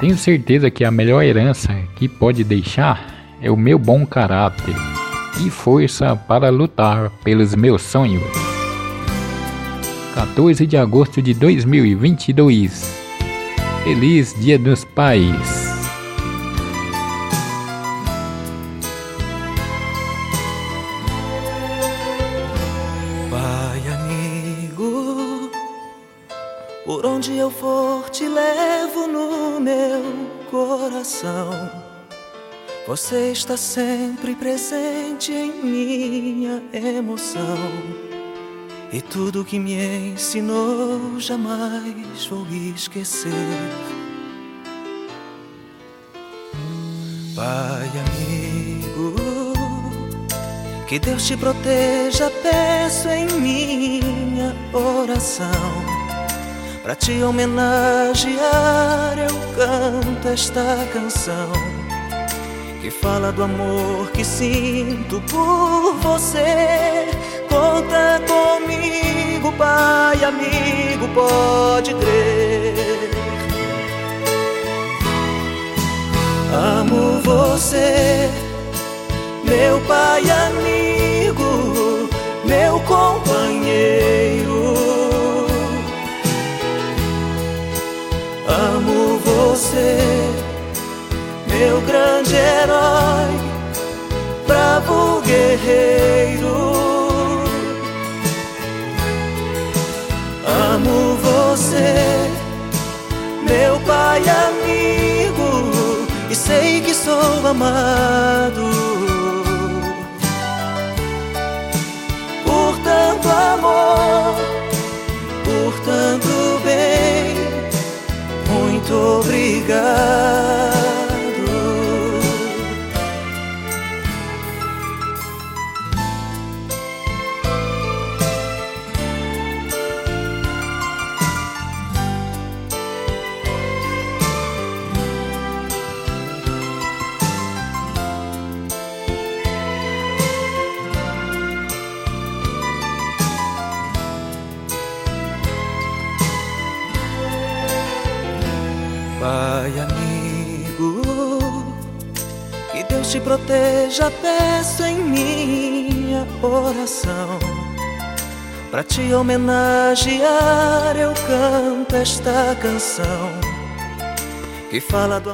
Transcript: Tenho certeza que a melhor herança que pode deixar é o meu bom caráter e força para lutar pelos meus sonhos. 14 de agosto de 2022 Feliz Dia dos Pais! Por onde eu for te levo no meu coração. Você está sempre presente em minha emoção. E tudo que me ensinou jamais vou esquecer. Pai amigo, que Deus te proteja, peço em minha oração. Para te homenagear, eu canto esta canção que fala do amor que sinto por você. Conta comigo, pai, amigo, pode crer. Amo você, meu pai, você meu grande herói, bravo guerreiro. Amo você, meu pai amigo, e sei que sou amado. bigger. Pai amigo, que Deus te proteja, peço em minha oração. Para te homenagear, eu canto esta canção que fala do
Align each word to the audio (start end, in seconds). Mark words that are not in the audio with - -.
Tenho 0.00 0.16
certeza 0.16 0.70
que 0.70 0.84
a 0.84 0.90
melhor 0.90 1.22
herança 1.22 1.72
que 1.94 2.08
pode 2.08 2.42
deixar 2.44 3.06
é 3.40 3.50
o 3.50 3.56
meu 3.56 3.78
bom 3.78 4.04
caráter 4.06 4.74
e 5.44 5.50
força 5.50 6.16
para 6.16 6.50
lutar 6.50 7.10
pelos 7.22 7.54
meus 7.54 7.82
sonhos. 7.82 8.24
14 10.14 10.66
de 10.66 10.76
agosto 10.76 11.20
de 11.20 11.34
2022 11.34 13.06
Feliz 13.84 14.34
Dia 14.40 14.58
dos 14.58 14.84
Pais! 14.84 15.65
Por 26.86 27.04
onde 27.04 27.36
eu 27.36 27.50
for 27.50 28.08
te 28.10 28.28
levo 28.28 29.08
no 29.08 29.60
meu 29.60 30.00
coração. 30.48 31.68
Você 32.86 33.32
está 33.32 33.56
sempre 33.56 34.36
presente 34.36 35.32
em 35.32 35.52
minha 35.64 36.62
emoção. 36.72 37.58
E 38.92 39.02
tudo 39.02 39.44
que 39.44 39.58
me 39.58 39.74
ensinou 40.12 41.18
jamais 41.18 42.24
vou 42.26 42.46
esquecer. 42.46 43.32
Pai 47.34 47.90
amigo, 48.06 49.14
que 50.86 51.00
Deus 51.00 51.26
te 51.26 51.36
proteja, 51.36 52.30
peço 52.42 53.08
em 53.08 53.26
minha 53.26 54.54
oração. 54.72 55.95
Para 56.86 56.94
te 56.94 57.20
homenagear, 57.20 59.18
eu 59.18 59.34
canto 59.56 60.28
esta 60.28 60.86
canção 60.92 61.50
que 62.80 62.92
fala 62.92 63.32
do 63.32 63.42
amor 63.42 64.12
que 64.12 64.24
sinto 64.24 65.20
por 65.22 65.94
você. 65.96 67.08
Conta 67.48 68.22
comigo, 68.28 69.50
pai, 69.58 70.22
amigo, 70.22 71.08
pode 71.12 71.92
crer. 71.92 73.10
Amo 76.54 77.20
você, 77.20 78.30
meu 79.42 79.80
pai, 79.88 80.30
você 89.56 90.36
meu 91.48 91.80
grande 91.80 92.34
herói, 92.34 93.30
bravo 94.46 95.22
guerreiro. 95.22 96.74
Amo 100.44 101.16
você, 101.16 101.94
meu 103.48 103.80
pai 103.86 104.22
amigo, 104.28 105.72
e 106.30 106.34
sei 106.34 106.82
que 106.82 106.92
sou 106.92 107.46
amado. 107.46 108.95
bigger. 119.66 120.05
Pai 149.66 149.80
amigo, 149.80 151.02
que 152.70 152.84
Deus 152.84 153.10
te 153.10 153.18
proteja, 153.18 154.12
peço 154.22 154.84
em 154.84 154.94
minha 155.02 156.24
oração. 156.40 157.40
Para 158.70 158.84
te 158.84 159.12
homenagear, 159.12 160.96
eu 160.96 161.12
canto 161.26 161.96
esta 161.96 162.56
canção 162.62 163.32
que 164.70 164.80
fala 164.80 165.18
do 165.18 165.24